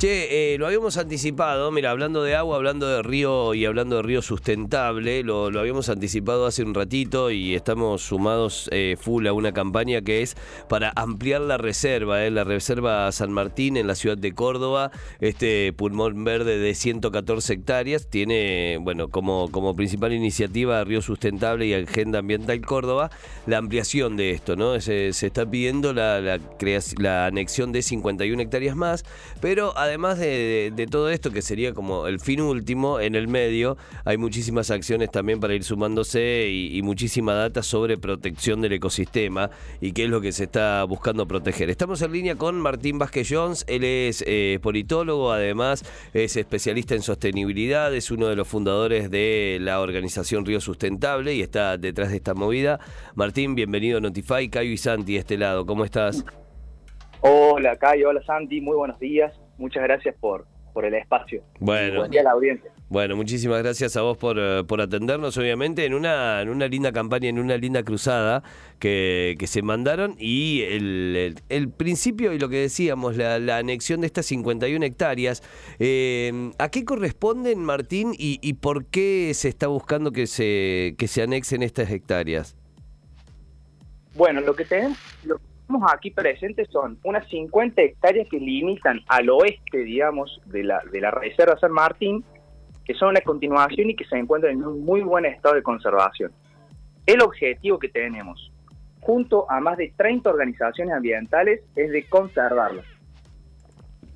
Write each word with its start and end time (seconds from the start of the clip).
Che, 0.00 0.54
eh, 0.54 0.56
lo 0.56 0.66
habíamos 0.66 0.96
anticipado, 0.96 1.70
mira, 1.70 1.90
hablando 1.90 2.22
de 2.22 2.34
agua, 2.34 2.56
hablando 2.56 2.88
de 2.88 3.02
río 3.02 3.52
y 3.52 3.66
hablando 3.66 3.96
de 3.96 4.02
río 4.02 4.22
sustentable, 4.22 5.22
lo, 5.22 5.48
habíamos 5.58 5.90
anticipado 5.90 6.46
hace 6.46 6.62
un 6.62 6.72
ratito 6.72 7.30
y 7.30 7.54
estamos 7.54 8.00
sumados 8.00 8.70
eh, 8.72 8.96
full 8.98 9.26
a 9.26 9.34
una 9.34 9.52
campaña 9.52 10.00
que 10.00 10.22
es 10.22 10.38
para 10.70 10.90
ampliar 10.96 11.42
la 11.42 11.58
reserva, 11.58 12.24
eh, 12.24 12.30
la 12.30 12.44
reserva 12.44 13.12
San 13.12 13.30
Martín 13.30 13.76
en 13.76 13.86
la 13.86 13.94
ciudad 13.94 14.16
de 14.16 14.32
Córdoba, 14.32 14.90
este 15.20 15.74
pulmón 15.74 16.24
verde 16.24 16.56
de 16.56 16.74
114 16.74 17.52
hectáreas, 17.52 18.08
tiene, 18.08 18.78
bueno, 18.80 19.08
como, 19.08 19.50
como 19.50 19.76
principal 19.76 20.14
iniciativa 20.14 20.82
Río 20.82 21.02
Sustentable 21.02 21.66
y 21.66 21.74
Agenda 21.74 22.20
Ambiental 22.20 22.58
Córdoba, 22.62 23.10
la 23.46 23.58
ampliación 23.58 24.16
de 24.16 24.30
esto, 24.30 24.56
¿no? 24.56 24.80
Se, 24.80 25.08
está 25.08 25.44
pidiendo 25.44 25.92
la, 25.92 26.40
la 26.96 27.26
anexión 27.26 27.70
de 27.70 27.82
51 27.82 28.40
hectáreas 28.40 28.76
más, 28.76 29.04
pero 29.42 29.76
además 29.76 29.89
además 29.90 30.18
de, 30.18 30.86
todo 30.90 31.10
esto, 31.10 31.30
que 31.30 31.42
sería 31.42 31.74
como 31.74 32.06
el 32.06 32.20
fin 32.20 32.40
último, 32.40 33.00
en 33.00 33.14
el 33.14 33.28
medio 33.28 33.76
hay 34.04 34.16
muchísimas 34.16 34.70
acciones 34.70 35.10
también 35.10 35.40
para 35.40 35.54
ir 35.54 35.64
sumándose 35.64 36.48
y, 36.48 36.80
muchísima 36.82 37.34
data 37.34 37.62
sobre 37.62 37.98
protección 37.98 38.62
del 38.62 38.72
ecosistema 38.72 39.50
y 39.80 39.92
qué 39.92 40.04
es 40.04 40.10
lo 40.10 40.20
que 40.20 40.32
se 40.32 40.44
está 40.44 40.82
buscando 40.84 41.26
proteger. 41.26 41.70
Estamos 41.70 42.00
en 42.02 42.12
línea 42.12 42.36
con 42.36 42.58
Martín 42.60 42.98
Vázquez 42.98 43.28
Jones, 43.30 43.64
él 43.68 43.84
es 43.84 44.24
eh, 44.26 44.58
politólogo, 44.62 45.32
además 45.32 45.84
es 46.14 46.36
especialista 46.36 46.94
en 46.94 47.02
sostenibilidad, 47.02 47.94
es 47.94 48.10
uno 48.10 48.28
de 48.28 48.36
los 48.36 48.48
fundadores 48.48 49.10
de 49.10 49.58
la 49.60 49.80
organización 49.80 50.46
Río 50.46 50.60
Sustentable 50.60 51.34
y 51.34 51.42
está 51.42 51.76
detrás 51.76 52.10
de 52.10 52.16
esta 52.16 52.34
movida. 52.34 52.80
Martín, 53.14 53.54
bienvenido 53.54 53.98
a 53.98 54.00
Notify, 54.00 54.48
Cayo 54.48 54.70
y 54.70 54.78
Santi 54.78 55.14
de 55.14 55.18
este 55.18 55.36
lado, 55.36 55.66
¿cómo 55.66 55.84
estás? 55.84 56.24
Hola 57.20 57.76
Cayo, 57.76 58.08
hola 58.08 58.22
Santi, 58.24 58.60
muy 58.60 58.76
buenos 58.76 58.98
días 58.98 59.32
muchas 59.60 59.82
gracias 59.84 60.14
por, 60.18 60.46
por 60.72 60.84
el 60.84 60.94
espacio. 60.94 61.42
Bueno. 61.58 62.00
Buen 62.00 62.10
día 62.10 62.22
a 62.22 62.24
la 62.24 62.30
audiencia. 62.32 62.70
Bueno, 62.88 63.14
muchísimas 63.14 63.62
gracias 63.62 63.96
a 63.96 64.02
vos 64.02 64.18
por, 64.18 64.36
eh, 64.38 64.64
por 64.66 64.80
atendernos, 64.80 65.36
obviamente, 65.38 65.84
en 65.84 65.94
una, 65.94 66.42
en 66.42 66.48
una 66.48 66.66
linda 66.66 66.90
campaña, 66.90 67.28
en 67.28 67.38
una 67.38 67.56
linda 67.56 67.84
cruzada 67.84 68.42
que, 68.80 69.36
que 69.38 69.46
se 69.46 69.62
mandaron 69.62 70.16
y 70.18 70.62
el, 70.62 71.36
el, 71.48 71.68
principio 71.70 72.32
y 72.32 72.38
lo 72.40 72.48
que 72.48 72.56
decíamos, 72.56 73.16
la, 73.16 73.38
la 73.38 73.58
anexión 73.58 74.00
de 74.00 74.08
estas 74.08 74.26
51 74.26 74.84
hectáreas, 74.84 75.42
eh, 75.78 76.50
¿a 76.58 76.68
qué 76.68 76.84
corresponden, 76.84 77.60
Martín, 77.60 78.12
y, 78.18 78.40
y, 78.42 78.54
por 78.54 78.86
qué 78.86 79.30
se 79.34 79.48
está 79.48 79.68
buscando 79.68 80.10
que 80.10 80.26
se, 80.26 80.96
que 80.98 81.06
se 81.06 81.22
anexen 81.22 81.62
estas 81.62 81.90
hectáreas? 81.90 82.56
Bueno, 84.14 84.40
lo 84.40 84.56
que 84.56 84.64
tenemos, 84.64 84.98
aquí 85.88 86.10
presentes 86.10 86.68
son 86.70 86.98
unas 87.04 87.26
50 87.28 87.80
hectáreas 87.82 88.28
que 88.28 88.38
limitan 88.38 89.00
al 89.08 89.30
oeste, 89.30 89.78
digamos, 89.78 90.40
de 90.46 90.64
la, 90.64 90.82
de 90.90 91.00
la 91.00 91.10
Reserva 91.10 91.58
San 91.58 91.72
Martín, 91.72 92.24
que 92.84 92.94
son 92.94 93.10
una 93.10 93.20
continuación 93.20 93.90
y 93.90 93.96
que 93.96 94.04
se 94.04 94.16
encuentran 94.16 94.54
en 94.54 94.64
un 94.64 94.84
muy 94.84 95.02
buen 95.02 95.24
estado 95.24 95.54
de 95.54 95.62
conservación. 95.62 96.32
El 97.06 97.22
objetivo 97.22 97.78
que 97.78 97.88
tenemos, 97.88 98.52
junto 99.00 99.50
a 99.50 99.60
más 99.60 99.76
de 99.76 99.92
30 99.96 100.28
organizaciones 100.28 100.94
ambientales, 100.94 101.60
es 101.76 101.90
de 101.90 102.04
conservarlas. 102.04 102.84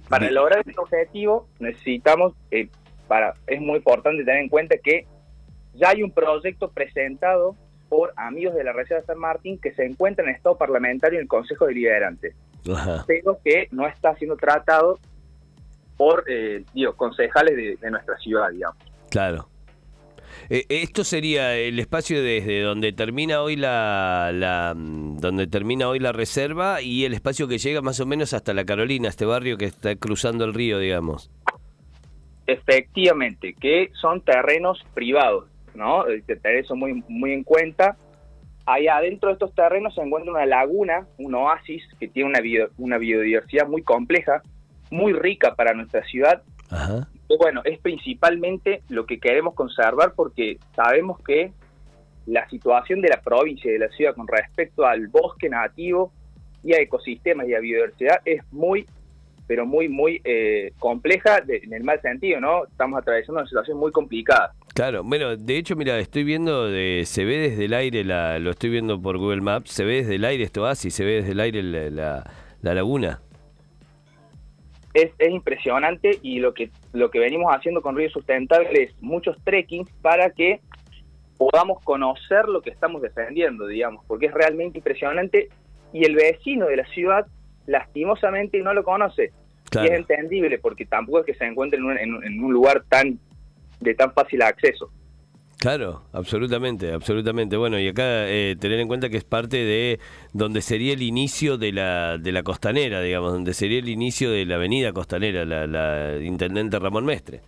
Para 0.09 0.31
lograr 0.31 0.61
este 0.61 0.79
objetivo 0.79 1.49
necesitamos, 1.61 2.35
eh, 2.51 2.69
para, 3.09 3.35
es 3.47 3.61
muy 3.61 3.77
importante 3.77 4.25
tener 4.25 4.43
en 4.43 4.49
cuenta 4.49 4.77
que 4.83 5.07
ya 5.75 5.91
hay 5.91 6.03
un 6.03 6.11
proyecto 6.11 6.71
presentado 6.71 7.57
por 7.89 8.13
amigos 8.17 8.55
de 8.55 8.65
la 8.65 8.73
Reserva 8.73 9.01
de 9.01 9.07
San 9.07 9.19
Martín 9.19 9.59
que 9.59 9.73
se 9.75 9.85
encuentran 9.85 10.29
en 10.29 10.35
estado 10.35 10.57
parlamentario 10.57 11.19
en 11.19 11.23
el 11.23 11.29
Consejo 11.29 11.67
Deliberante, 11.67 12.35
pero 13.07 13.39
que 13.45 13.69
no 13.71 13.87
está 13.87 14.15
siendo 14.17 14.37
tratado 14.37 14.99
por 15.97 16.25
eh, 16.29 16.65
digo, 16.73 16.95
concejales 16.95 17.81
de, 17.81 17.91
nuestra 17.91 18.17
ciudad, 18.19 18.51
digamos. 18.51 18.79
Claro. 19.11 19.49
Eh, 20.51 20.67
esto 20.69 21.05
sería 21.05 21.57
el 21.57 21.79
espacio 21.79 22.23
desde 22.23 22.63
donde 22.63 22.93
termina 22.93 23.41
hoy 23.43 23.57
la, 23.57 24.31
la, 24.35 24.75
donde 24.77 25.47
termina 25.47 25.89
hoy 25.89 26.01
la 26.01 26.13
reserva 26.13 26.83
y 26.83 27.05
el 27.05 27.15
espacio 27.15 27.49
que 27.49 27.59
llega 27.59 27.81
más 27.81 28.01
o 28.01 28.07
menos 28.07 28.35
hasta 28.35 28.53
la 28.53 28.65
Carolina, 28.65 29.09
este 29.09 29.25
barrio 29.25 29.57
que 29.57 29.67
está 29.67 29.95
cruzando 29.97 30.45
el 30.45 30.53
río, 30.53 30.79
digamos. 30.79 31.31
Efectivamente, 32.47 33.55
que 33.59 33.91
son 34.01 34.21
terrenos 34.21 34.85
privados. 34.93 35.49
¿No? 35.75 36.05
Hay 36.05 36.23
que 36.23 36.37
tener 36.37 36.59
eso 36.59 36.77
muy, 36.77 37.03
muy 37.09 37.33
en 37.33 37.45
cuenta. 37.45 37.97
Ahí 38.67 38.89
adentro 38.89 39.29
de 39.29 39.35
estos 39.35 39.55
terrenos 39.55 39.95
se 39.95 40.01
encuentra 40.01 40.33
una 40.33 40.47
laguna, 40.47 41.07
un 41.19 41.35
oasis, 41.35 41.83
que 41.99 42.09
tiene 42.09 42.31
una, 42.31 42.41
una 42.79 42.99
biodiversidad 42.99 43.69
muy 43.69 43.83
compleja, 43.83 44.43
muy 44.91 45.13
rica 45.13 45.55
para 45.55 45.75
nuestra 45.75 46.03
ciudad. 46.05 46.43
Y 47.29 47.37
bueno, 47.37 47.63
es 47.65 47.79
principalmente 47.79 48.83
lo 48.89 49.07
que 49.07 49.19
queremos 49.19 49.55
conservar 49.55 50.15
porque 50.15 50.59
sabemos 50.75 51.21
que 51.23 51.53
la 52.27 52.49
situación 52.49 53.01
de 53.01 53.09
la 53.09 53.21
provincia 53.21 53.71
y 53.71 53.75
de 53.75 53.81
la 53.81 53.89
ciudad 53.91 54.15
con 54.15 54.27
respecto 54.27 54.87
al 54.87 55.09
bosque 55.09 55.49
nativo 55.49 56.13
y 56.63 56.73
a 56.73 56.81
ecosistemas 56.81 57.47
y 57.47 57.55
a 57.55 57.61
biodiversidad 57.61 58.21
es 58.25 58.43
muy 58.51 58.87
pero 59.47 59.67
muy, 59.67 59.89
muy 59.89 60.21
eh, 60.25 60.73
compleja 60.79 61.43
en 61.47 61.73
el 61.73 61.85
mal 61.85 62.01
sentido, 62.01 62.41
¿no? 62.41 62.65
Estamos 62.65 62.99
atravesando 62.99 63.41
una 63.41 63.49
situación 63.49 63.79
muy 63.79 63.93
complicada. 63.93 64.55
Claro, 64.75 65.05
bueno, 65.05 65.37
de 65.37 65.57
hecho, 65.57 65.77
mira, 65.77 66.01
estoy 66.01 66.25
viendo, 66.25 66.67
de, 66.69 67.05
se 67.07 67.25
ve 67.25 67.39
desde 67.39 67.67
el 67.67 67.75
aire, 67.75 68.03
la, 68.03 68.41
lo 68.41 68.51
estoy 68.51 68.71
viendo 68.71 69.01
por 69.01 69.19
Google 69.19 69.41
Maps, 69.41 69.71
se 69.71 69.85
ve 69.85 69.99
desde 69.99 70.17
el 70.17 70.25
aire 70.25 70.43
esto 70.43 70.67
así, 70.67 70.91
se 70.91 71.05
ve 71.05 71.13
desde 71.13 71.31
el 71.31 71.39
aire 71.39 71.63
la, 71.63 72.25
la, 72.61 72.75
laguna. 72.75 73.21
Es, 74.93 75.13
es, 75.17 75.31
impresionante 75.31 76.19
y 76.23 76.41
lo 76.41 76.55
que, 76.55 76.71
lo 76.93 77.09
que 77.13 77.21
venimos 77.21 77.55
haciendo 77.55 77.83
con 77.83 77.97
Río 77.97 78.11
Sustentable 78.11 78.83
es 78.83 79.01
muchos 79.01 79.37
trekkings 79.45 79.89
para 80.03 80.31
que 80.31 80.61
podamos 81.39 81.81
conocer 81.85 82.49
lo 82.49 82.61
que 82.61 82.71
estamos 82.71 83.01
defendiendo, 83.01 83.69
digamos, 83.69 84.05
porque 84.09 84.27
es 84.27 84.35
realmente 84.35 84.79
impresionante 84.79 85.51
y 85.93 86.05
el 86.05 86.17
vecino 86.17 86.67
de 86.67 86.79
la 86.79 86.87
ciudad 86.87 87.27
lastimosamente 87.67 88.59
no 88.59 88.75
lo 88.75 88.83
conoce. 88.83 89.33
Y 89.73 89.87
es 89.87 89.93
entendible 89.93 90.59
porque 90.59 90.85
tampoco 90.85 91.21
es 91.21 91.27
que 91.27 91.35
se 91.35 91.45
encuentre 91.45 91.79
en 91.79 91.85
un, 91.85 91.99
en, 91.99 92.45
un 92.45 92.53
lugar 92.53 92.85
tan 92.89 93.19
de 93.85 93.95
tan 93.95 94.13
fácil 94.13 94.43
acceso. 94.43 94.91
Claro, 95.59 96.03
absolutamente, 96.13 96.93
absolutamente. 96.93 97.57
Bueno, 97.57 97.79
y 97.79 97.89
acá 97.89 98.29
eh, 98.29 98.57
tener 98.59 98.81
en 98.81 98.89
cuenta 98.89 99.09
que 99.09 99.17
es 99.17 99.25
parte 99.25 99.57
de 99.57 99.99
donde 100.33 100.61
sería 100.61 100.93
el 100.93 101.03
inicio 101.03 101.57
de 101.57 101.73
la, 101.73 102.19
de 102.19 102.33
la 102.33 102.43
costanera, 102.43 103.01
digamos, 103.01 103.33
donde 103.33 103.55
sería 103.55 103.79
el 103.79 103.89
inicio 103.89 104.31
de 104.31 104.45
la 104.45 104.57
avenida 104.57 104.93
costanera, 104.93 105.45
la, 105.45 105.67
la 105.67 106.19
Intendente 106.23 106.79
Ramón 106.79 107.07
Mestre. 107.07 107.41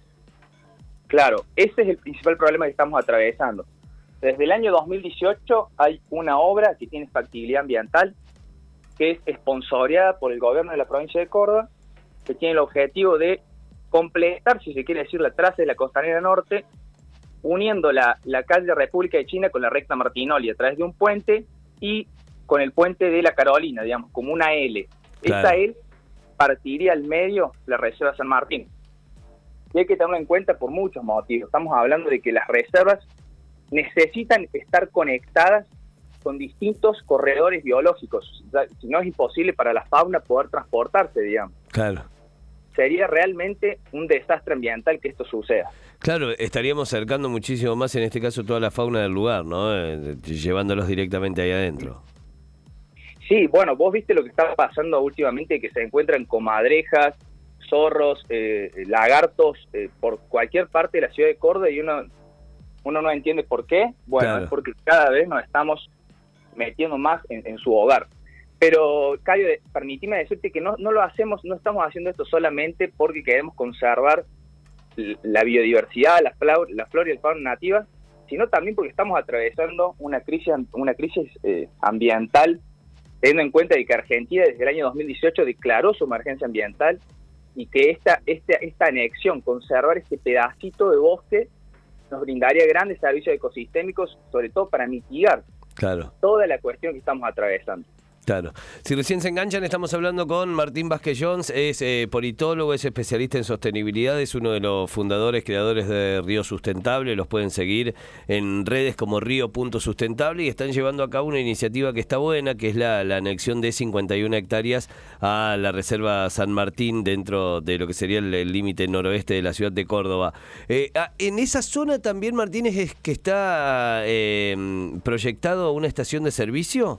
Claro, 1.08 1.44
ese 1.56 1.82
es 1.82 1.88
el 1.88 1.96
principal 1.98 2.36
problema 2.36 2.64
que 2.64 2.70
estamos 2.70 2.98
atravesando. 2.98 3.66
Desde 4.20 4.44
el 4.44 4.52
año 4.52 4.72
2018 4.72 5.68
hay 5.76 6.00
una 6.10 6.38
obra 6.38 6.74
que 6.78 6.86
tiene 6.86 7.06
factibilidad 7.08 7.60
ambiental, 7.60 8.14
que 8.96 9.10
es 9.10 9.18
esponsoreada 9.26 10.18
por 10.18 10.32
el 10.32 10.38
gobierno 10.38 10.72
de 10.72 10.78
la 10.78 10.86
provincia 10.86 11.20
de 11.20 11.26
Córdoba, 11.26 11.68
que 12.24 12.34
tiene 12.34 12.52
el 12.52 12.58
objetivo 12.58 13.18
de 13.18 13.40
completar, 13.90 14.62
si 14.62 14.72
se 14.72 14.84
quiere 14.84 15.04
decir, 15.04 15.20
la 15.20 15.30
traza 15.30 15.56
de 15.58 15.66
la 15.66 15.74
costanera 15.74 16.20
norte, 16.20 16.64
uniendo 17.42 17.92
la, 17.92 18.18
la 18.24 18.42
calle 18.42 18.74
República 18.74 19.18
de 19.18 19.26
China 19.26 19.50
con 19.50 19.62
la 19.62 19.70
recta 19.70 19.96
Martinoli 19.96 20.50
a 20.50 20.54
través 20.54 20.78
de 20.78 20.84
un 20.84 20.92
puente 20.92 21.44
y 21.80 22.08
con 22.46 22.60
el 22.60 22.72
puente 22.72 23.10
de 23.10 23.22
la 23.22 23.34
Carolina, 23.34 23.82
digamos, 23.82 24.10
como 24.12 24.32
una 24.32 24.54
L. 24.54 24.88
Esa 25.22 25.54
L 25.54 25.74
partiría 26.36 26.92
al 26.92 27.04
medio 27.04 27.52
la 27.66 27.76
Reserva 27.76 28.16
San 28.16 28.28
Martín. 28.28 28.68
Y 29.74 29.78
hay 29.78 29.86
que 29.86 29.96
tenerlo 29.96 30.16
en 30.16 30.26
cuenta 30.26 30.58
por 30.58 30.70
muchos 30.70 31.02
motivos. 31.02 31.48
Estamos 31.48 31.76
hablando 31.76 32.08
de 32.08 32.20
que 32.20 32.32
las 32.32 32.46
reservas 32.48 33.06
necesitan 33.70 34.46
estar 34.52 34.90
conectadas 34.90 35.66
con 36.22 36.38
distintos 36.38 37.02
corredores 37.04 37.62
biológicos. 37.62 38.44
Si 38.80 38.88
no 38.88 39.00
es 39.00 39.06
imposible 39.06 39.52
para 39.52 39.72
la 39.72 39.84
fauna 39.86 40.20
poder 40.20 40.48
transportarse, 40.48 41.20
digamos. 41.20 41.54
Claro. 41.68 42.02
Sería 42.76 43.06
realmente 43.06 43.78
un 43.92 44.06
desastre 44.06 44.54
ambiental 44.54 45.00
que 45.00 45.08
esto 45.08 45.24
suceda. 45.24 45.70
Claro, 45.98 46.30
estaríamos 46.32 46.92
acercando 46.92 47.28
muchísimo 47.28 47.74
más, 47.74 47.94
en 47.94 48.02
este 48.02 48.20
caso, 48.20 48.44
toda 48.44 48.60
la 48.60 48.70
fauna 48.70 49.00
del 49.00 49.12
lugar, 49.12 49.44
¿no? 49.44 49.74
Eh, 49.74 50.16
llevándolos 50.22 50.86
directamente 50.86 51.42
ahí 51.42 51.50
adentro. 51.50 52.02
Sí, 53.28 53.46
bueno, 53.48 53.74
vos 53.74 53.92
viste 53.92 54.14
lo 54.14 54.22
que 54.22 54.28
está 54.28 54.54
pasando 54.54 55.00
últimamente, 55.00 55.60
que 55.60 55.70
se 55.70 55.82
encuentran 55.82 56.26
comadrejas, 56.26 57.16
zorros, 57.68 58.24
eh, 58.28 58.70
lagartos 58.86 59.68
eh, 59.72 59.88
por 60.00 60.20
cualquier 60.28 60.68
parte 60.68 60.98
de 60.98 61.08
la 61.08 61.12
ciudad 61.12 61.28
de 61.30 61.36
Córdoba 61.36 61.70
y 61.70 61.80
uno, 61.80 62.04
uno 62.84 63.02
no 63.02 63.10
entiende 63.10 63.42
por 63.42 63.66
qué. 63.66 63.92
Bueno, 64.06 64.38
es 64.38 64.48
porque 64.48 64.72
cada 64.84 65.10
vez 65.10 65.26
nos 65.26 65.42
estamos 65.42 65.90
metiendo 66.54 66.98
más 66.98 67.20
en, 67.28 67.58
su 67.58 67.74
hogar. 67.74 68.06
Pero, 68.58 69.14
Cayo, 69.22 69.46
permíteme 69.72 70.18
decirte 70.18 70.50
que 70.50 70.60
no, 70.60 70.76
no 70.78 70.90
lo 70.90 71.02
hacemos, 71.02 71.44
no 71.44 71.54
estamos 71.54 71.84
haciendo 71.84 72.10
esto 72.10 72.24
solamente 72.24 72.88
porque 72.88 73.22
queremos 73.22 73.54
conservar 73.54 74.24
la 75.22 75.44
biodiversidad, 75.44 76.20
la 76.22 76.32
flora, 76.32 76.70
la 76.70 76.86
flora 76.86 77.10
y 77.10 77.12
el 77.12 77.18
fauna 77.18 77.50
nativa, 77.50 77.86
sino 78.28 78.48
también 78.48 78.74
porque 78.74 78.90
estamos 78.90 79.18
atravesando 79.18 79.94
una 79.98 80.20
crisis, 80.20 80.54
una 80.72 80.94
crisis 80.94 81.30
eh, 81.42 81.68
ambiental, 81.80 82.60
teniendo 83.20 83.42
en 83.42 83.50
cuenta 83.50 83.76
que 83.76 83.94
Argentina 83.94 84.44
desde 84.46 84.62
el 84.62 84.68
año 84.68 84.86
2018 84.86 85.44
declaró 85.44 85.94
su 85.94 86.04
emergencia 86.04 86.46
ambiental 86.46 86.98
y 87.54 87.66
que 87.66 87.90
esta, 87.90 88.20
esta, 88.26 88.54
esta 88.54 88.86
anexión, 88.86 89.40
conservar 89.40 89.98
este 89.98 90.18
pedacito 90.18 90.90
de 90.90 90.98
bosque, 90.98 91.48
nos 92.10 92.20
brindaría 92.20 92.66
grandes 92.66 93.00
servicios 93.00 93.34
ecosistémicos, 93.34 94.18
sobre 94.30 94.50
todo 94.50 94.68
para 94.68 94.86
mitigar 94.86 95.42
claro. 95.74 96.12
toda 96.20 96.46
la 96.46 96.58
cuestión 96.58 96.92
que 96.92 97.00
estamos 97.00 97.28
atravesando. 97.28 97.86
Claro. 98.26 98.52
Si 98.84 98.96
recién 98.96 99.20
se 99.20 99.28
enganchan, 99.28 99.62
estamos 99.62 99.94
hablando 99.94 100.26
con 100.26 100.52
Martín 100.52 100.88
Vázquez 100.88 101.16
Jones, 101.20 101.48
es 101.50 101.80
eh, 101.80 102.08
politólogo, 102.10 102.74
es 102.74 102.84
especialista 102.84 103.38
en 103.38 103.44
sostenibilidad, 103.44 104.20
es 104.20 104.34
uno 104.34 104.50
de 104.50 104.58
los 104.58 104.90
fundadores, 104.90 105.44
creadores 105.44 105.86
de 105.86 106.20
Río 106.22 106.42
Sustentable, 106.42 107.14
los 107.14 107.28
pueden 107.28 107.50
seguir 107.50 107.94
en 108.26 108.66
redes 108.66 108.96
como 108.96 109.20
Río.sustentable 109.20 110.42
y 110.42 110.48
están 110.48 110.72
llevando 110.72 111.04
a 111.04 111.08
cabo 111.08 111.28
una 111.28 111.38
iniciativa 111.38 111.92
que 111.92 112.00
está 112.00 112.16
buena, 112.16 112.56
que 112.56 112.68
es 112.70 112.74
la, 112.74 112.98
anexión 113.02 113.60
de 113.60 113.70
51 113.70 114.34
hectáreas 114.34 114.88
a 115.20 115.56
la 115.56 115.70
Reserva 115.70 116.28
San 116.28 116.50
Martín 116.50 117.04
dentro 117.04 117.60
de 117.60 117.78
lo 117.78 117.86
que 117.86 117.94
sería 117.94 118.18
el 118.18 118.50
límite 118.50 118.88
noroeste 118.88 119.34
de 119.34 119.42
la 119.42 119.52
ciudad 119.52 119.70
de 119.70 119.86
Córdoba. 119.86 120.34
Eh, 120.68 120.90
ah, 120.96 121.12
en 121.18 121.38
esa 121.38 121.62
zona 121.62 122.00
también, 122.00 122.34
Martínez, 122.34 122.76
es 122.76 122.94
que 122.96 123.12
está 123.12 124.00
eh, 124.04 124.98
proyectado 125.04 125.70
una 125.70 125.86
estación 125.86 126.24
de 126.24 126.32
servicio. 126.32 126.98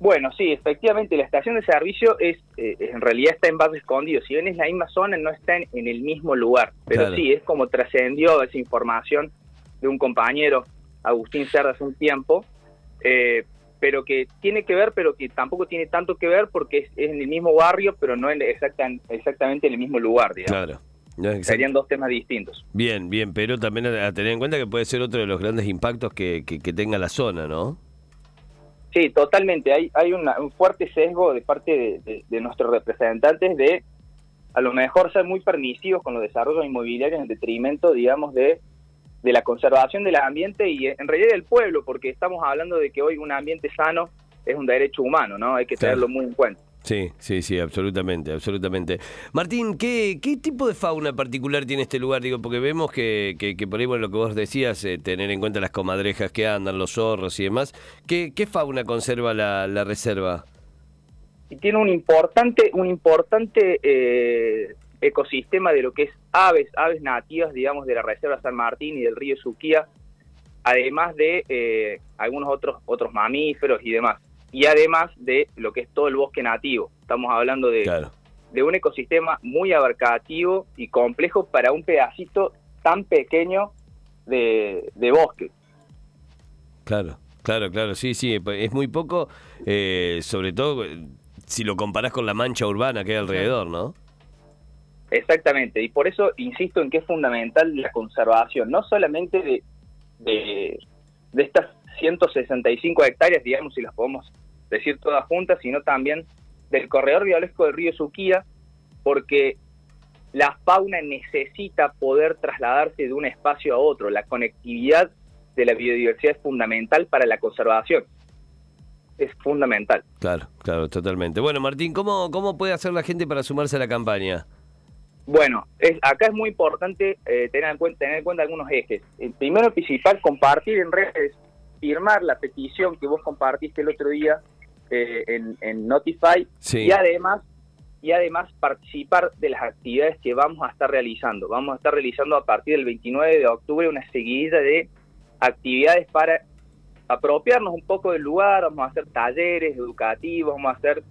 Bueno, 0.00 0.30
sí, 0.32 0.52
efectivamente, 0.52 1.16
la 1.16 1.24
estación 1.24 1.54
de 1.54 1.62
servicio 1.62 2.18
es 2.18 2.38
eh, 2.56 2.76
en 2.78 3.00
realidad 3.00 3.34
está 3.34 3.48
en 3.48 3.58
Barrio 3.58 3.78
Escondido. 3.78 4.20
Si 4.22 4.34
bien 4.34 4.48
es 4.48 4.56
la 4.56 4.66
misma 4.66 4.88
zona, 4.88 5.16
no 5.16 5.30
está 5.30 5.56
en, 5.56 5.68
el 5.72 6.00
mismo 6.00 6.34
lugar. 6.34 6.72
Pero 6.86 7.14
sí, 7.14 7.32
es 7.32 7.42
como 7.42 7.68
trascendió 7.68 8.42
esa 8.42 8.58
información 8.58 9.32
de 9.80 9.88
un 9.88 9.98
compañero, 9.98 10.64
Agustín 11.02 11.46
Cerda, 11.46 11.70
hace 11.70 11.84
un 11.84 11.94
tiempo, 11.94 12.44
eh, 13.02 13.44
pero 13.80 14.04
que 14.04 14.26
tiene 14.40 14.64
que 14.64 14.74
ver, 14.74 14.92
pero 14.92 15.14
que 15.14 15.28
tampoco 15.28 15.66
tiene 15.66 15.86
tanto 15.86 16.16
que 16.16 16.26
ver 16.26 16.48
porque 16.50 16.78
es, 16.78 16.90
en 16.96 17.20
el 17.20 17.28
mismo 17.28 17.54
barrio, 17.54 17.94
pero 17.98 18.16
no 18.16 18.30
en 18.30 18.42
exactamente 18.42 19.66
en 19.66 19.72
el 19.74 19.78
mismo 19.78 19.98
lugar, 19.98 20.34
digamos. 20.34 20.66
Claro. 20.66 20.80
Serían 21.42 21.72
dos 21.72 21.86
temas 21.86 22.08
distintos. 22.08 22.66
Bien, 22.72 23.08
bien, 23.08 23.32
pero 23.32 23.56
también 23.58 23.86
a, 23.86 24.12
tener 24.12 24.32
en 24.32 24.38
cuenta 24.40 24.58
que 24.58 24.66
puede 24.66 24.84
ser 24.84 25.00
otro 25.00 25.20
de 25.20 25.26
los 25.26 25.38
grandes 25.38 25.68
impactos 25.68 26.12
que, 26.12 26.44
que 26.44 26.72
tenga 26.72 26.98
la 26.98 27.08
zona, 27.08 27.46
¿no? 27.46 27.78
Sí, 28.94 29.10
totalmente. 29.10 29.72
Hay, 29.72 29.90
hay 29.92 30.12
un 30.12 30.52
fuerte 30.52 30.90
sesgo 30.92 31.34
de 31.34 31.40
parte 31.40 32.00
de, 32.04 32.40
nuestros 32.40 32.70
representantes 32.70 33.56
de 33.56 33.82
a 34.54 34.60
lo 34.60 34.72
mejor 34.72 35.12
ser 35.12 35.24
muy 35.24 35.40
permisivos 35.40 36.00
con 36.00 36.14
los 36.14 36.22
desarrollos 36.22 36.64
inmobiliarios 36.64 37.20
en 37.20 37.26
detrimento, 37.26 37.92
digamos, 37.92 38.32
de, 38.34 38.60
de 39.24 39.32
la 39.32 39.42
conservación 39.42 40.04
del 40.04 40.14
ambiente 40.14 40.70
y 40.70 40.86
en 40.86 41.08
realidad 41.08 41.32
del 41.32 41.42
pueblo, 41.42 41.84
porque 41.84 42.08
estamos 42.08 42.44
hablando 42.44 42.76
de 42.76 42.92
que 42.92 43.02
hoy 43.02 43.18
un 43.18 43.32
ambiente 43.32 43.68
sano 43.76 44.10
es 44.46 44.54
un 44.54 44.64
derecho 44.64 45.02
humano, 45.02 45.38
¿no? 45.38 45.56
Hay 45.56 45.66
que 45.66 45.76
tenerlo 45.76 46.06
muy 46.06 46.26
en 46.26 46.34
cuenta. 46.34 46.62
Sí, 46.84 47.12
sí, 47.16 47.40
sí, 47.40 47.58
absolutamente, 47.58 48.30
absolutamente. 48.30 48.98
Martín, 49.32 49.78
¿qué, 49.78 50.18
¿qué 50.20 50.36
tipo 50.36 50.68
de 50.68 50.74
fauna 50.74 51.14
particular 51.14 51.64
tiene 51.64 51.84
este 51.84 51.98
lugar? 51.98 52.20
Digo, 52.20 52.42
porque 52.42 52.58
vemos 52.58 52.92
que, 52.92 53.36
que, 53.38 53.66
por 53.66 53.80
ahí, 53.80 53.86
bueno, 53.86 54.02
lo 54.02 54.10
que 54.10 54.18
vos 54.18 54.34
decías, 54.34 54.84
eh, 54.84 54.98
tener 54.98 55.30
en 55.30 55.40
cuenta 55.40 55.60
las 55.60 55.70
comadrejas 55.70 56.30
que 56.30 56.46
andan, 56.46 56.76
los 56.76 56.92
zorros 56.92 57.40
y 57.40 57.44
demás, 57.44 57.72
¿qué, 58.06 58.30
fauna 58.46 58.84
conserva 58.84 59.32
la, 59.32 59.66
la 59.66 59.84
reserva? 59.84 60.44
Y 61.48 61.56
tiene 61.56 61.78
un 61.78 61.88
importante, 61.88 62.70
un 62.74 62.86
importante 62.86 63.80
eh, 63.82 64.74
ecosistema 65.00 65.72
de 65.72 65.80
lo 65.80 65.92
que 65.92 66.02
es 66.02 66.10
aves, 66.32 66.68
aves 66.76 67.00
nativas, 67.00 67.54
digamos, 67.54 67.86
de 67.86 67.94
la 67.94 68.02
Reserva 68.02 68.42
San 68.42 68.56
Martín 68.56 68.98
y 68.98 69.04
del 69.04 69.16
río 69.16 69.36
Suquía, 69.36 69.86
además 70.62 71.16
de 71.16 71.46
eh, 71.48 72.00
algunos 72.18 72.50
otros, 72.50 72.82
otros 72.84 73.10
mamíferos 73.14 73.80
y 73.82 73.90
demás 73.90 74.20
y 74.54 74.66
además 74.66 75.10
de 75.16 75.48
lo 75.56 75.72
que 75.72 75.80
es 75.80 75.88
todo 75.88 76.06
el 76.06 76.14
bosque 76.14 76.40
nativo. 76.40 76.92
Estamos 77.00 77.32
hablando 77.32 77.70
de, 77.70 78.06
de 78.52 78.62
un 78.62 78.72
ecosistema 78.76 79.40
muy 79.42 79.72
abarcativo 79.72 80.68
y 80.76 80.86
complejo 80.86 81.46
para 81.46 81.72
un 81.72 81.82
pedacito 81.82 82.52
tan 82.80 83.02
pequeño 83.02 83.72
de, 84.26 84.92
bosque. 85.10 85.50
Claro, 86.84 87.18
claro, 87.42 87.68
claro, 87.72 87.96
sí, 87.96 88.14
sí, 88.14 88.38
es 88.46 88.72
muy 88.72 88.86
poco, 88.86 89.28
eh, 89.66 90.20
sobre 90.22 90.52
todo 90.52 90.84
si 91.46 91.64
lo 91.64 91.74
comparás 91.74 92.12
con 92.12 92.24
la 92.24 92.34
mancha 92.34 92.64
urbana 92.64 93.02
que 93.02 93.10
hay 93.10 93.18
alrededor, 93.18 93.66
¿no? 93.66 93.92
Exactamente, 95.10 95.82
y 95.82 95.88
por 95.88 96.06
eso 96.06 96.30
insisto 96.36 96.80
en 96.80 96.90
que 96.90 96.98
es 96.98 97.04
fundamental 97.06 97.74
la 97.74 97.90
conservación, 97.90 98.70
no 98.70 98.84
solamente 98.84 99.42
de, 99.42 99.62
de, 100.20 100.78
de 101.32 101.42
estas 101.42 101.66
165 101.98 103.04
hectáreas, 103.04 103.42
digamos, 103.42 103.74
si 103.74 103.82
las 103.82 103.92
podemos 103.94 104.30
decir 104.74 104.98
todas 104.98 105.24
juntas, 105.26 105.58
sino 105.62 105.82
también 105.82 106.26
del 106.70 106.88
corredor 106.88 107.24
biológico 107.24 107.64
del 107.64 107.74
río 107.74 107.92
Suquía, 107.92 108.44
porque 109.02 109.56
la 110.32 110.58
fauna 110.64 111.00
necesita 111.02 111.92
poder 111.92 112.36
trasladarse 112.36 113.04
de 113.04 113.12
un 113.12 113.24
espacio 113.24 113.74
a 113.74 113.78
otro. 113.78 114.10
La 114.10 114.24
conectividad 114.24 115.10
de 115.54 115.64
la 115.64 115.74
biodiversidad 115.74 116.36
es 116.36 116.42
fundamental 116.42 117.06
para 117.06 117.26
la 117.26 117.38
conservación. 117.38 118.04
Es 119.16 119.30
fundamental. 119.42 120.02
Claro, 120.18 120.48
claro, 120.58 120.88
totalmente. 120.88 121.40
Bueno, 121.40 121.60
Martín, 121.60 121.92
¿cómo, 121.92 122.30
cómo 122.32 122.58
puede 122.58 122.72
hacer 122.72 122.92
la 122.92 123.04
gente 123.04 123.26
para 123.26 123.44
sumarse 123.44 123.76
a 123.76 123.78
la 123.78 123.86
campaña? 123.86 124.46
Bueno, 125.26 125.66
es, 125.78 125.98
acá 126.02 126.26
es 126.26 126.32
muy 126.32 126.50
importante 126.50 127.18
eh, 127.24 127.48
tener, 127.50 127.70
en 127.70 127.78
cuenta, 127.78 128.00
tener 128.00 128.18
en 128.18 128.24
cuenta 128.24 128.42
algunos 128.42 128.68
ejes. 128.70 129.02
El 129.18 129.32
primero 129.32 129.72
principal, 129.72 130.20
compartir 130.20 130.78
en 130.78 130.92
redes, 130.92 131.36
firmar 131.80 132.22
la 132.22 132.38
petición 132.38 132.96
que 132.96 133.06
vos 133.06 133.22
compartiste 133.22 133.82
el 133.82 133.90
otro 133.90 134.10
día 134.10 134.40
eh, 134.90 135.24
en, 135.60 135.88
Notify 135.88 136.46
y 136.72 136.90
además 136.90 137.42
y 138.04 138.12
además 138.12 138.52
participar 138.60 139.30
de 139.38 139.48
las 139.48 139.62
actividades 139.62 140.18
que 140.20 140.34
vamos 140.34 140.58
a 140.62 140.70
estar 140.70 140.90
realizando. 140.90 141.48
Vamos 141.48 141.72
a 141.72 141.76
estar 141.76 141.94
realizando 141.94 142.36
a 142.36 142.44
partir 142.44 142.76
del 142.76 142.84
29 142.84 143.38
de 143.38 143.46
octubre 143.46 143.88
una 143.88 144.06
seguida 144.10 144.60
de 144.60 144.90
actividades 145.40 146.06
para 146.12 146.42
apropiarnos 147.08 147.72
un 147.72 147.80
poco 147.80 148.12
del 148.12 148.20
lugar, 148.20 148.64
vamos 148.64 148.86
a 148.86 148.90
hacer 148.90 149.06
talleres 149.06 149.74
educativos, 149.76 150.54
vamos 150.54 150.74
a 150.74 150.76
hacer 150.76 151.02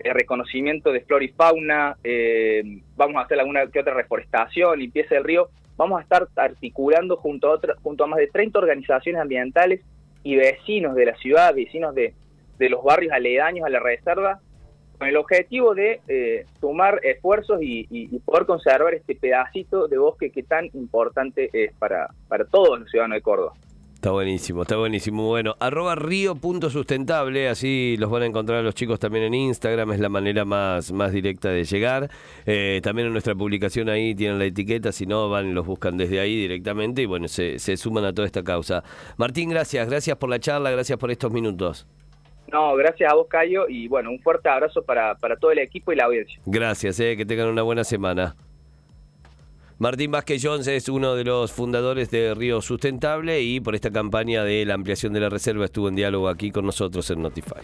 eh, 0.00 0.12
reconocimiento 0.12 0.90
de 0.90 1.02
flora 1.02 1.24
y 1.24 1.28
fauna, 1.28 1.96
eh, 2.02 2.80
vamos 2.96 3.16
a 3.18 3.24
hacer 3.24 3.38
alguna 3.38 3.64
que 3.68 3.78
otra 3.78 3.94
reforestación, 3.94 4.80
limpieza 4.80 5.14
del 5.14 5.22
río, 5.22 5.48
vamos 5.76 6.00
a 6.00 6.02
estar 6.02 6.26
articulando 6.34 7.18
junto 7.18 7.52
a, 7.52 7.60
junto 7.82 8.02
a 8.02 8.06
más 8.08 8.18
de 8.18 8.26
30 8.26 8.58
organizaciones 8.58 9.20
ambientales 9.20 9.80
y 10.24 10.34
vecinos 10.34 10.96
de 10.96 11.06
la 11.06 11.14
ciudad, 11.16 11.54
vecinos 11.54 11.94
de, 11.94 12.14
de 12.58 12.68
los 12.68 12.82
barrios 12.82 13.12
aledaños 13.12 13.66
a 13.66 13.70
la 13.70 13.80
reserva, 13.80 14.40
con 14.98 15.08
el 15.08 15.16
objetivo 15.16 15.74
de 15.74 16.00
eh, 16.06 16.46
sumar 16.60 17.00
esfuerzos 17.02 17.58
y, 17.60 18.06
poder 18.24 18.46
conservar 18.46 18.94
este 18.94 19.14
pedacito 19.14 19.88
de 19.88 19.98
bosque 19.98 20.30
que 20.30 20.42
tan 20.42 20.66
importante 20.74 21.50
es 21.52 21.72
para, 21.74 22.08
para 22.28 22.44
todos 22.44 22.78
los 22.78 22.90
ciudadanos 22.90 23.16
de 23.16 23.22
Córdoba. 23.22 23.52
Está 24.02 24.10
buenísimo, 24.10 24.62
está 24.62 24.76
buenísimo. 24.76 25.28
Bueno, 25.28 25.54
arroba 25.60 25.94
río.sustentable, 25.94 27.48
así 27.48 27.94
los 28.00 28.10
van 28.10 28.22
a 28.22 28.26
encontrar 28.26 28.64
los 28.64 28.74
chicos 28.74 28.98
también 28.98 29.26
en 29.26 29.34
Instagram, 29.34 29.92
es 29.92 30.00
la 30.00 30.08
manera 30.08 30.44
más, 30.44 30.90
más 30.90 31.12
directa 31.12 31.50
de 31.50 31.62
llegar. 31.62 32.10
Eh, 32.44 32.80
también 32.82 33.06
en 33.06 33.12
nuestra 33.12 33.36
publicación 33.36 33.88
ahí 33.88 34.12
tienen 34.16 34.40
la 34.40 34.46
etiqueta, 34.46 34.90
si 34.90 35.06
no 35.06 35.28
van 35.28 35.54
los 35.54 35.64
buscan 35.64 35.96
desde 35.96 36.18
ahí 36.18 36.34
directamente 36.34 37.02
y 37.02 37.06
bueno, 37.06 37.28
se, 37.28 37.60
se 37.60 37.76
suman 37.76 38.04
a 38.04 38.12
toda 38.12 38.26
esta 38.26 38.42
causa. 38.42 38.82
Martín, 39.18 39.50
gracias, 39.50 39.88
gracias 39.88 40.16
por 40.16 40.30
la 40.30 40.40
charla, 40.40 40.72
gracias 40.72 40.98
por 40.98 41.12
estos 41.12 41.30
minutos. 41.30 41.86
No, 42.50 42.74
gracias 42.76 43.10
a 43.10 43.14
vos, 43.14 43.26
Cayo, 43.28 43.68
y 43.68 43.88
bueno, 43.88 44.10
un 44.10 44.20
fuerte 44.20 44.48
abrazo 44.48 44.82
para, 44.82 45.14
para 45.14 45.36
todo 45.36 45.52
el 45.52 45.58
equipo 45.58 45.92
y 45.92 45.96
la 45.96 46.04
audiencia. 46.04 46.40
Gracias, 46.44 47.00
eh, 47.00 47.16
que 47.16 47.24
tengan 47.24 47.48
una 47.48 47.62
buena 47.62 47.84
semana. 47.84 48.34
Martín 49.82 50.12
Vázquez 50.12 50.40
Jones 50.44 50.68
es 50.68 50.88
uno 50.88 51.16
de 51.16 51.24
los 51.24 51.50
fundadores 51.50 52.08
de 52.08 52.34
Río 52.34 52.60
Sustentable 52.60 53.40
y 53.40 53.58
por 53.58 53.74
esta 53.74 53.90
campaña 53.90 54.44
de 54.44 54.64
la 54.64 54.74
ampliación 54.74 55.12
de 55.12 55.18
la 55.18 55.28
reserva 55.28 55.64
estuvo 55.64 55.88
en 55.88 55.96
diálogo 55.96 56.28
aquí 56.28 56.52
con 56.52 56.64
nosotros 56.64 57.10
en 57.10 57.20
Notify. 57.20 57.62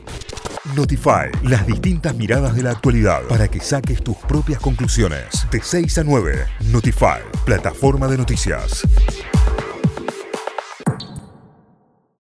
Notify, 0.74 1.30
las 1.44 1.64
distintas 1.64 2.16
miradas 2.16 2.56
de 2.56 2.64
la 2.64 2.72
actualidad 2.72 3.22
para 3.28 3.46
que 3.46 3.60
saques 3.60 4.02
tus 4.02 4.16
propias 4.16 4.58
conclusiones. 4.58 5.46
De 5.52 5.60
6 5.62 5.98
a 5.98 6.02
9, 6.02 6.44
Notify, 6.72 7.20
plataforma 7.46 8.08
de 8.08 8.18
noticias. 8.18 8.84